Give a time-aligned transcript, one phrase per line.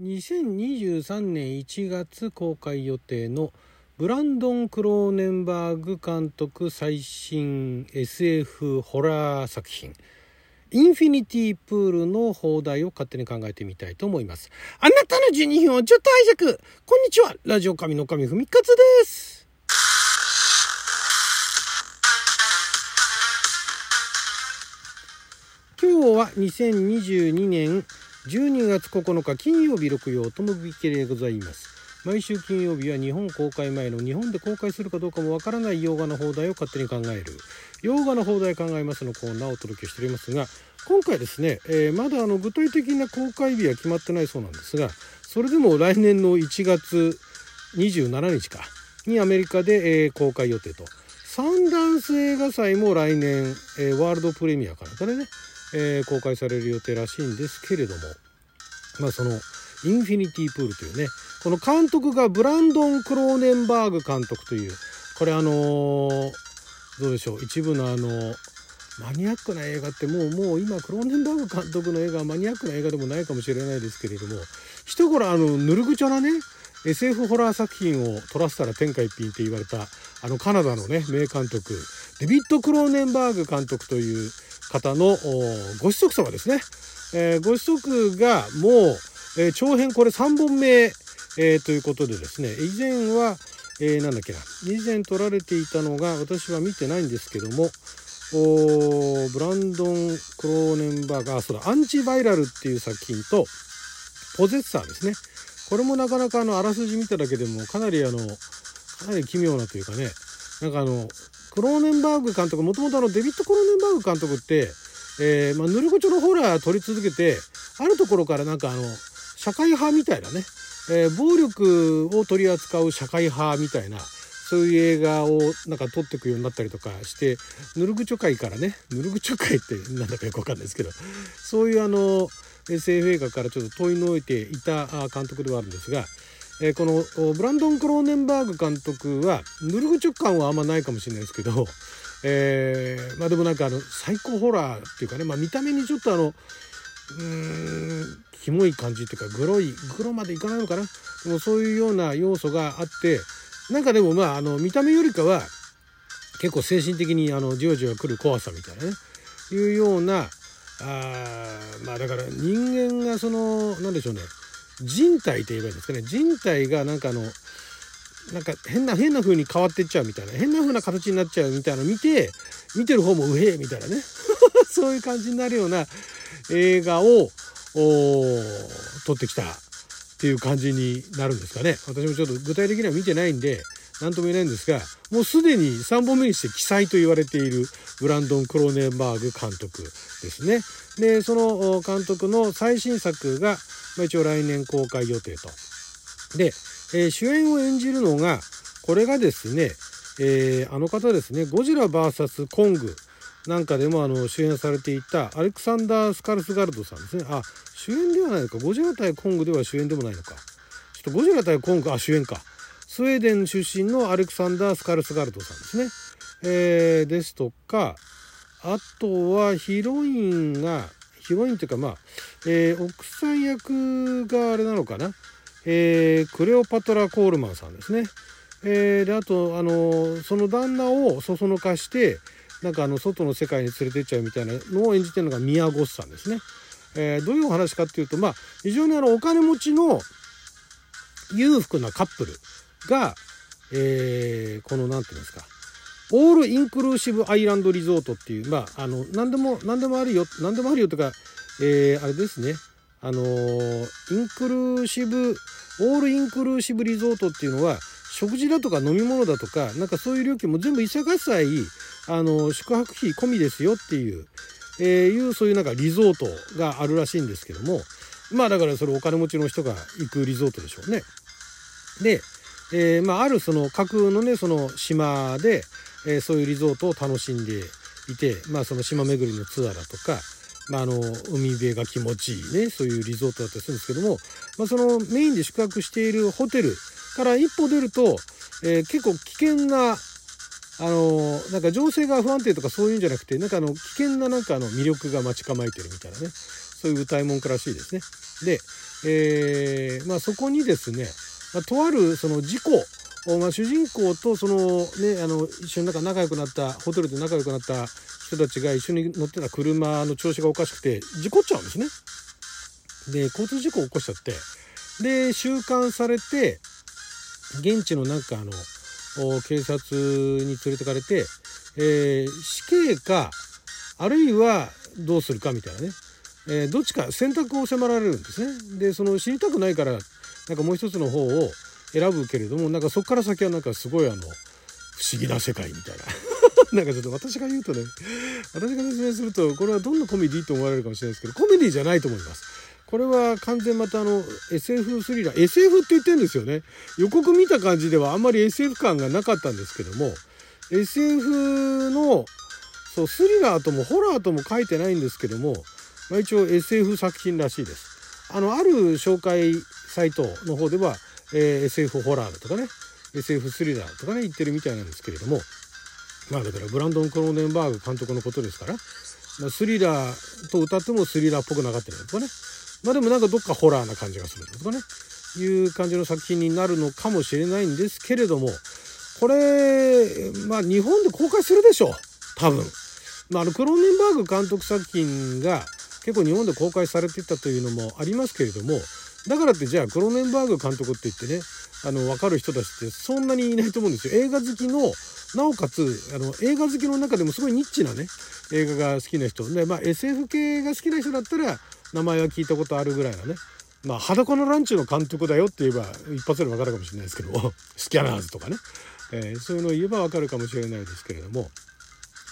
[0.00, 3.52] 2023年1月公開予定の
[3.98, 9.92] ブランドン・クローネンバーグ監督最新 SF ホラー作品
[10.70, 14.50] インフィニティプールの放題を勝手に考えてみたいと思います。
[14.78, 16.58] あなたの12分をちょっと拝借。
[16.86, 17.34] こんにちは。
[17.44, 18.68] ラジオ神の神ふみかつ
[19.02, 19.40] です。
[25.82, 27.84] 今日は2022年
[28.26, 31.68] 12月9日金曜日6曜ともびけでございます。
[32.04, 37.36] 毎週金曜日は日本公開前の日本で公開するかどうかもわからない洋画の放題を勝手に考える。
[37.82, 40.46] 洋画の放題考えますのコーナーをお届けしておりますが
[40.86, 44.88] 今回ですね、えー、まだあの具体的な公開日は決まってないそうなんですが
[45.22, 47.18] それでも来年の1月
[47.76, 48.60] 27日か
[49.06, 50.84] にアメリカで、えー、公開予定と。
[51.24, 55.28] サンダンス映画祭も来年、えー、ワールドプレミアかなんかね
[55.74, 58.02] えー、公開される予定らしいんですけれども。
[59.00, 59.30] まあその
[59.84, 61.06] インフィニティプールというね
[61.42, 64.72] この監督がブランドン・クローネンバーグ監督という
[65.18, 66.32] これあのー、
[67.00, 68.08] どうでしょう一部のあの
[68.98, 74.34] マニアックな映画ってもうもう今クローネンバーグ監督の映画はマニアックな映画でもないかもしれないですけれども
[74.84, 76.28] 一頃あのぬるぐちょなね
[76.84, 79.86] SF ホラー作品を撮らせたら天下一品って言われた
[80.22, 81.74] あのカナダのね名監督
[82.20, 84.30] デビッド・クローネンバーグ監督という
[84.70, 85.16] 方の
[85.80, 86.60] ご子息様ですね。
[87.12, 88.72] えー、ご子息がもう、
[89.38, 90.92] えー、長編これ3本目、
[91.38, 93.36] えー、ということでですね、以前は、
[93.80, 97.70] えー、なんだっけな、以前撮られていたのが、私は見てないんですけども、
[98.32, 103.44] おブランドン・クローネンバーガー、そうだ、アンチバイラルっていう作品と、
[104.36, 105.14] ポゼッサーですね。
[105.68, 110.10] これもなかなかあの、あらすじ見ただけでも、かなりあの、かなり奇妙なというかね、
[110.60, 111.08] なんかあの、
[111.50, 114.68] クローネンバーグ監督もともとあのデビッド・クローネンバーグ監督って、
[115.20, 117.36] えーまあ、ぬるぐちょのホラー撮り続けて
[117.78, 118.82] あるところからなんかあの
[119.36, 120.44] 社会派みたいなね、
[120.90, 123.98] えー、暴力を取り扱う社会派みたいな
[124.50, 127.36] そういう映画をなんか撮っていくようになったりとかして
[127.76, 130.90] ぬるぐちょ界からねぬるぐちょ界ってなんだかよくわかんないですけど
[131.36, 132.28] そういうあの
[132.68, 136.04] SF 映画からちょっと遠いのいていた監督ではあるんですが
[136.62, 141.66] えー、このブランドン・クローネンバーグ監督はヌルフ直感はあんまないかもしれないですけど、
[142.22, 146.34] えー、まあでもなんかあの最高ホラーっていうかね、まあ、見た目にちょっとあの
[147.18, 150.84] うんキモい感じっていうかグロいグロまでいかないのかな？
[151.24, 153.20] でもそういうような要素があって
[153.70, 155.42] なんかでもまああの見た目よりかは
[156.40, 158.92] 結構精神的にあのじわじわ来る怖さみたいなね。
[159.52, 160.28] いうような
[160.80, 164.20] あまあだから人間がその何でしょうね。
[164.82, 166.02] 人体といえばいいんですかね。
[166.02, 167.22] 人体がなんかあの
[168.32, 170.32] なんか変な変な風に変わってっちゃうみたいな。
[170.32, 172.30] 変な風な形になっちゃうみたいなの見て
[172.76, 173.96] 見てる方もうへえみたいなね。
[174.70, 175.86] そういう感じになるような
[176.50, 177.30] 映画を
[179.06, 179.46] 撮ってきたっ
[180.18, 181.78] ていう感じになるんですかね。
[181.86, 183.62] 私もちょっと具体的には見てないんで
[184.00, 184.80] 何とも言えないんですが
[185.10, 187.66] もうすでに3本目にして記載と言われている
[188.00, 190.60] ブランドン・クローネンバーグ監督ですね。
[190.98, 193.56] でその監督の最新作が
[193.96, 195.48] まあ、一応来年公開予定と。
[196.36, 196.46] で、
[196.94, 198.40] えー、主演を演じるのが、
[198.82, 199.70] これがですね、
[200.20, 202.94] えー、あの方ですね、ゴジラ VS コング
[203.46, 207.24] なんかでもあの主演されていたアレクサンダー・スカルスガルドさんですね。
[207.28, 207.42] あ、
[207.74, 208.58] 主演ではないのか。
[208.58, 210.34] ゴジラ対コングでは主演でもないのか。
[210.94, 212.40] ちょっとゴジラ対コング、あ、主演か。
[212.92, 215.88] スウェーデン出身のアレクサンダー・スカルスガルドさんですね。
[216.42, 217.94] えー、ですとか、
[218.64, 220.88] あとはヒロインが、
[221.20, 221.94] ヒロインというかまあ、
[222.48, 225.12] えー、奥さん役があれなのかな、
[225.64, 228.08] えー、クレオパトラ・コールマンさんですね。
[228.64, 232.18] えー、であとあのその旦那をそそのかして
[232.60, 236.40] なんかあの外の世界に連れてっちゃうみたいなのを演じてるのがミヤ・ゴスさんですね。
[236.96, 238.34] えー、どういうお話かっていうとまあ
[238.64, 240.00] 非常にあのお金持ちの
[241.36, 242.32] 裕福なカップル
[242.88, 243.14] が、
[243.72, 245.44] えー、この何て言うんですか。
[246.12, 251.12] オールインクルーシブアイランドリゾートっていう、まあ、あの、何でも、何でもあるよ、何でもあるよとか、
[251.62, 252.54] えー、あれですね、
[253.00, 255.36] あのー、インクルーシブ、
[255.80, 257.78] オールインクルーシブリゾートっていうのは、
[258.12, 261.64] 食事だとか飲み物だとか、なんかそういう料金も全部一切合切、
[262.08, 264.26] あの、宿泊費込みですよっていう、
[264.80, 266.26] えー、いうそういうなんかリゾート
[266.58, 267.80] があるらしいんですけども、
[268.32, 271.02] まあだからそれお金持ちの人が行くリゾートでしょうね。
[272.02, 272.20] で、
[272.72, 275.62] えー、まああるその架空のね、その島で、
[276.06, 277.62] えー、そういうリゾートを楽しんで
[278.08, 280.18] いて、まあ、その島巡りのツアーだとか、
[280.68, 280.94] まあ、あの
[281.30, 284.18] 海辺が気持ちいいねそういうリゾートだったりするんですけども、
[284.58, 286.74] まあ、そのメインで宿泊しているホテル
[287.16, 288.16] から一歩出ると、
[288.62, 296.28] えー、結構危険なあのなんか情勢が不安定とかそういうんじゃなくてなんかあの危険ななんかあの魅力が待ち構えてるみたいなね
[296.80, 298.00] そういう歌い文句らしいですね。
[298.42, 298.58] で、
[299.04, 301.06] えー、まあ、そこにですね、
[301.54, 302.70] まあ、とあるその事故
[303.38, 307.86] まあ、主人公とそのねあの一緒になんか仲良くなったホテルで仲良くなった
[308.26, 311.86] 人たちが一緒に乗ってた車の調子がおかしくて事故っちゃうんですね。
[313.12, 314.32] で交通事故を起こしちゃって
[315.02, 316.60] で収監されて
[317.60, 318.52] 現地のなんかあの
[319.42, 321.26] 警察に連れてかれて、
[321.76, 323.30] えー、死刑か
[323.98, 324.68] あるいは
[324.98, 325.88] どうするかみたいなね、
[326.48, 328.78] えー、どっちか選択を迫られるんですね。
[328.78, 329.98] でその死にたくないから
[330.50, 331.48] なんかもう一つの方を
[331.92, 334.24] 選ぶけれどもなんかそこから先はなんかすごいあの不
[335.12, 336.04] 思議な世界みたいな
[336.74, 337.84] なんかちょっと私が言うとね
[338.52, 342.42] 私が説明するとこれはどんなコメディと思われるかもしれないですけどコメディじゃないと思います。
[342.86, 346.64] これは完全またあの SF スリラー SF って言ってるんですよね
[346.98, 350.12] 予告見た感じではあんまり SF 感がなかったんですけども
[350.72, 352.24] SF の
[352.92, 355.54] そうスリラーともホラーとも書いてないんですけども、
[356.10, 357.99] まあ、一応 SF 作品らしいです。
[358.32, 359.54] あのある紹介
[359.88, 360.96] サイトの方では
[361.32, 362.66] えー、SF ホラーだとかね
[363.14, 365.38] SF スリラーとかね言ってるみたいなんですけれども
[366.30, 368.74] まあだからブランドン・クローネンバーグ監督のことですから、
[369.40, 372.26] まあ、スリラーと歌ってもスリラーっぽくなかったりとかね
[372.84, 374.78] まあでもなんかどっかホラーな感じがするとかね
[375.38, 378.48] いう感じの作品になるのかもしれないんですけれども
[379.20, 380.06] これ
[380.48, 381.92] まあ日本で公開するでしょう
[382.36, 382.64] 多分。
[383.30, 385.64] まあ、あのクローネンバーグ監督作品が
[386.04, 388.78] 結構日本で公開されてたというのもありますけれども
[389.28, 391.40] だからってじゃあクロネンバーグ監督って言ってね
[391.84, 394.22] あの分かる人たちってそんなにいないと思うんですよ。
[394.22, 394.92] 映画好きの
[395.34, 398.06] なおかつあの映画好きの中でもすごいニッチなね
[398.52, 399.48] 映画が好きな人。
[399.48, 401.58] で、まあ、SF 系が好きな人だったら
[401.92, 403.34] 名前は聞いたことあるぐらいなね
[403.84, 408.56] まあ裸のランチの監督だよって言えば一発で分かるかもしれないですけど スキャナーズとかね、
[409.12, 411.50] えー、そういうのを言えば分かるかもしれないですけれども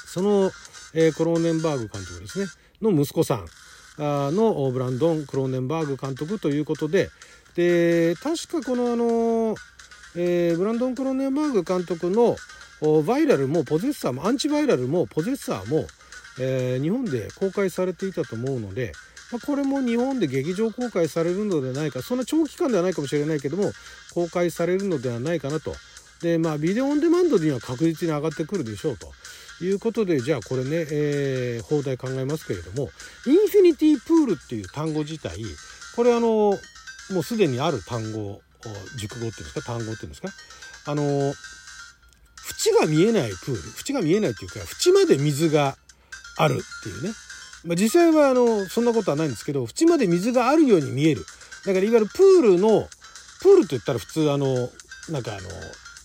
[0.07, 0.53] その、
[0.95, 2.47] えー、クローネンバーグ監督ですね。
[2.83, 3.47] の息子さん
[3.99, 7.11] のブランドン・クローネンバーグ監督ということで
[7.57, 9.57] で確かこのあの、
[10.17, 12.37] えー、ブランドン・クローネンバーグ監督の
[13.05, 15.87] バイラルもポゼッサーもアンチバイラルもポゼッサーも、
[16.39, 18.93] えー、日本で公開されていたと思うので、
[19.33, 23.73] まあ、これも日本で劇場公開されるのではないかそんな長期間ではないかもしれないけども
[24.15, 25.75] 公開されるのではないかなと。
[26.23, 29.13] でまあビデオオンデマンドには確実に上がってくるでしょうと。
[29.61, 32.91] いうことでじゃあこれね、えー、放題考えますけれども
[33.27, 35.37] インフィニティプールっていう単語自体
[35.97, 36.59] これあの
[37.11, 38.41] もうすでにある単語
[38.97, 40.29] 熟語っていうんですか単語っていうんですか
[40.87, 41.35] あの縁
[42.81, 45.77] が見えないプール縁が見えないっていうか縁まで水が
[46.37, 47.11] あるっていうね、
[47.65, 51.25] まあ、実際はあのそんなことはないんですけど縁まで水があるように見える。
[51.67, 52.89] だからいわゆるプールの
[53.43, 54.71] プールといったら普通あの
[55.11, 55.49] なんかあの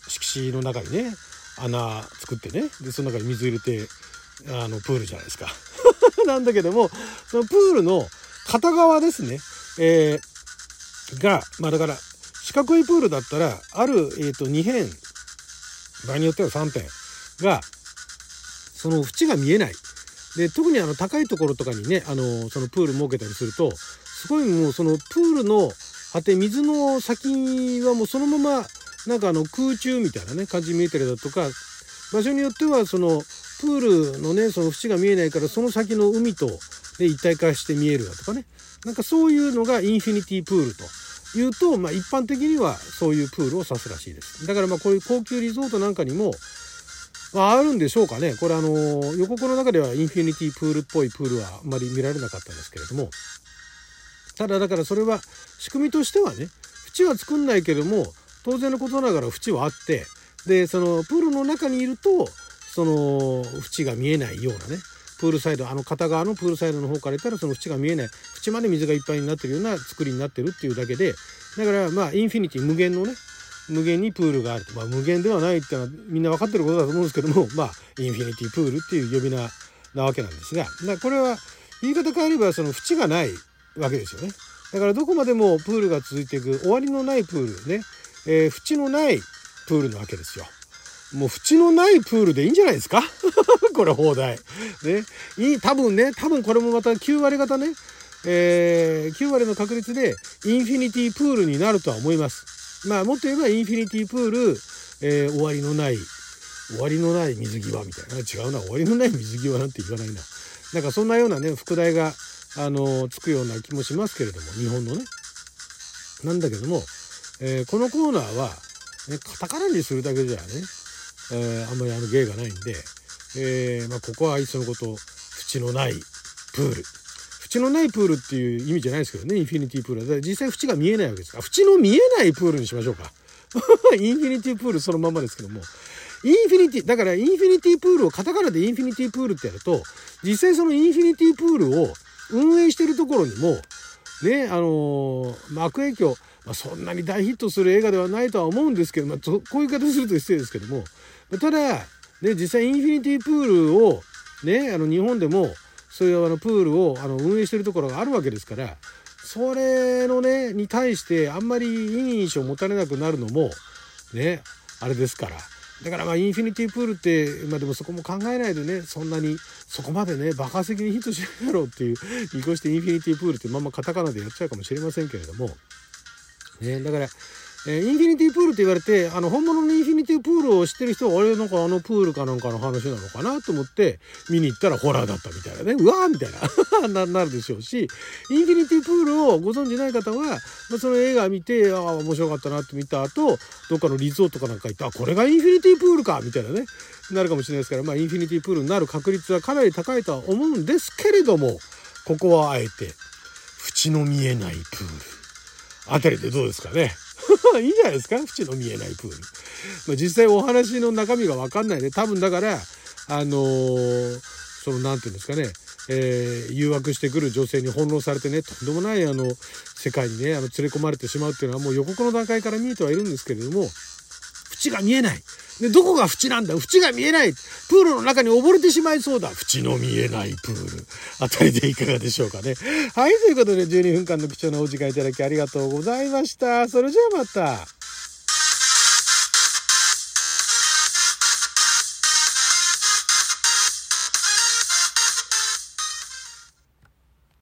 [0.07, 1.13] 敷地の中にね
[1.57, 2.69] 穴作ってね。
[2.81, 3.87] でその中に水入れて
[4.49, 5.47] あのプールじゃないですか。
[6.25, 6.89] なんだけども
[7.29, 8.07] そのプールの
[8.47, 9.39] 片側ですね、
[9.77, 11.97] えー、がまあだから
[12.43, 14.89] 四角いプールだったらある、えーと、2辺
[16.07, 16.85] 場合によっては3辺
[17.41, 17.61] が
[18.73, 19.73] その縁が見えない。
[20.35, 25.71] で特にあの高いところとかにねあのそのプール設けたりするとすごいもうそのプールの
[26.11, 28.65] 果て水の先はもうそのまま
[29.07, 31.49] なんかあの空中みたいなね感じに見えたりだとか
[32.13, 33.21] 場所によってはその
[33.59, 36.47] プールのねその縁が見えないからその先の海と、
[36.99, 38.45] で一体化して見えるだとかね。
[38.85, 40.83] なんかそういうのがインフィニティプールと
[41.37, 44.45] いうと、まあ、一般的にはそういうプールを指すらしいです。
[44.45, 46.31] だからまあこういう高級リゾートなんかにも、
[47.33, 48.35] まあ、るんでしょうかね。
[48.35, 48.69] これあの
[49.15, 53.09] 予告の中ではインフィニティプールっぽいプールはあんまり見られなかったんですけれども。
[54.35, 55.19] ただだからそれは
[55.59, 56.47] 仕組みとしてはね
[56.99, 58.05] 縁は作んないけども
[58.43, 60.05] 当然のことながら縁はあって
[60.45, 62.27] でそのプールの中にいると
[62.73, 63.43] その
[63.77, 64.81] 縁が見えないようなね
[65.19, 68.09] プールサイドあの片側のプールサイドの方から言ったらその縁が見えない
[68.45, 71.13] 縁まで水がいっぱいになってるような作りになってるっていうだけで
[71.57, 73.13] だからまあインフィニティ無限のね
[73.69, 74.73] 無限にプールがあると。
[74.73, 79.49] まあ無限ではないっていうのはみんな分かってることだと思うんですけども まあインフィニティプールっていう呼び名
[79.93, 81.37] なわけなんですがだこれは
[81.81, 83.29] 言い方変えればその縁がない
[83.77, 84.29] わけですよね。
[84.73, 87.83] だからどこまでもプールが続いていく終わりのないプールね
[88.25, 89.19] えー、縁のない
[89.67, 90.45] プールなわけですよ。
[91.13, 93.03] もう縁のないプールでいいんじゃないですか？
[93.75, 94.39] これ放題。
[94.83, 95.03] ね。
[95.37, 97.73] いい、多分ね、多分これもまた9割方ね、
[98.25, 100.15] えー、9割の確率で
[100.45, 102.45] インフィニティプールになるとは思います。
[102.87, 104.61] まあもっと言えばインフィニティプール、
[105.01, 105.97] えー、終わりのない、
[106.69, 108.17] 終わりのない水際みたいな。
[108.19, 110.21] 違うな、終わりのない水際なんて言わないな。
[110.73, 112.13] なんかそんなようなね、副題が、
[112.55, 115.05] あの、つくような気もしますけれども、日本のね。
[116.23, 116.83] なんだけども、
[117.39, 118.49] えー、このコーナーは、
[119.09, 120.43] ね、カタカナにするだけじゃね、
[121.33, 122.75] えー、あんまりあの芸がないんで、
[123.37, 124.95] えー、まあ、ここはあいっそのこと
[125.53, 125.93] 縁のない
[126.53, 126.83] プール
[127.55, 130.21] 縁のないプールっていう意味じゃないですけどね、インフィニティプールは。
[130.21, 133.11] 実際縁が見えないわけですから、縁の見えないプールにしましょうか。
[133.95, 135.61] インフィニティプールそのままですけども。
[136.23, 139.83] インフィニティ、だからインフィニティプールをカタカナでインフィニティプールってやると、
[140.23, 141.93] 実際そのインフィニティプールを
[142.31, 143.61] 運営してるところにも、
[144.23, 150.83] ね、あのー、悪影響、まあ、そんなに大ヒットする映画ではないとは思うんですけど、まあ、こういう言い方すると失礼ですけども、
[151.39, 151.85] ただ、
[152.21, 154.01] ね、実際インフィニティプールを、
[154.43, 155.53] ね、あの日本でも
[155.89, 158.77] そういうあのプールをあの運営してるところがあるわけですから
[159.23, 163.51] それのねに対してあんまりいい印象を持たれなくなるのも
[164.13, 164.41] ね
[164.79, 165.37] あれですから。
[165.83, 171.97] だからまあインフィニティプールってまあでもそこも考えないでねそんなにそこまでね爆発的にヒットしないだろうっていう
[172.33, 175.49] 見越してインフィニティプールってまんまカタカナでやっちゃうかもしれませんけれども。
[176.61, 177.07] ねだから
[177.65, 185.75] えー、インフィニティプールって言われて、あの、本物のインフィニティプールを知ってる人は、あれ、なんかあのプールかなんかの話なのかなと思って、見に行ったらホラーだったみたいなね。
[185.79, 186.29] うわーみたい
[186.89, 187.87] な な、るでしょうし、
[188.29, 190.25] インフィニティプールをご存知ない方は、
[190.69, 196.65] まあ、その映画見て、ああ、面白かったなって見た後、どっかのリゾートかなんか行って、あ、これがインフィニティプールかみたいなね、
[197.11, 201.61] なるかもしれないですから、まあ、インフィニティプールになる確率はかなり高いとは思うんですけれども、
[202.03, 202.93] ここはあえて、
[203.85, 205.12] 縁の見えないプール。
[205.87, 206.95] あたりでどうですかね。
[207.61, 209.17] いいじゃないですか縁の見えないプール。
[209.87, 212.61] まあ、実際お話の中身がわかんないで、多分だから、
[213.07, 214.19] あのー、
[214.63, 215.51] その、なんていうんですかね、
[215.89, 219.29] えー、誘惑してくる女性に翻弄されてね、とんでもないあの、
[219.75, 223.69] 世界にね、あの、連れ込まれてしまうっていうのはもう予告の段階から見えてはいるんですけれども、
[224.65, 225.21] 縁が見えない。
[225.63, 226.53] で、どこが縁なんだ？
[226.53, 230.85] 縁が見えないプールの中に溺れてしまいそうだ縁の見えないプール
[231.19, 232.53] あたりでいかがでしょうかね。
[232.93, 236.67] はい、ということで12分間の貴重なお時間いただきありがとうございました。
[236.67, 237.82] それじゃあまた。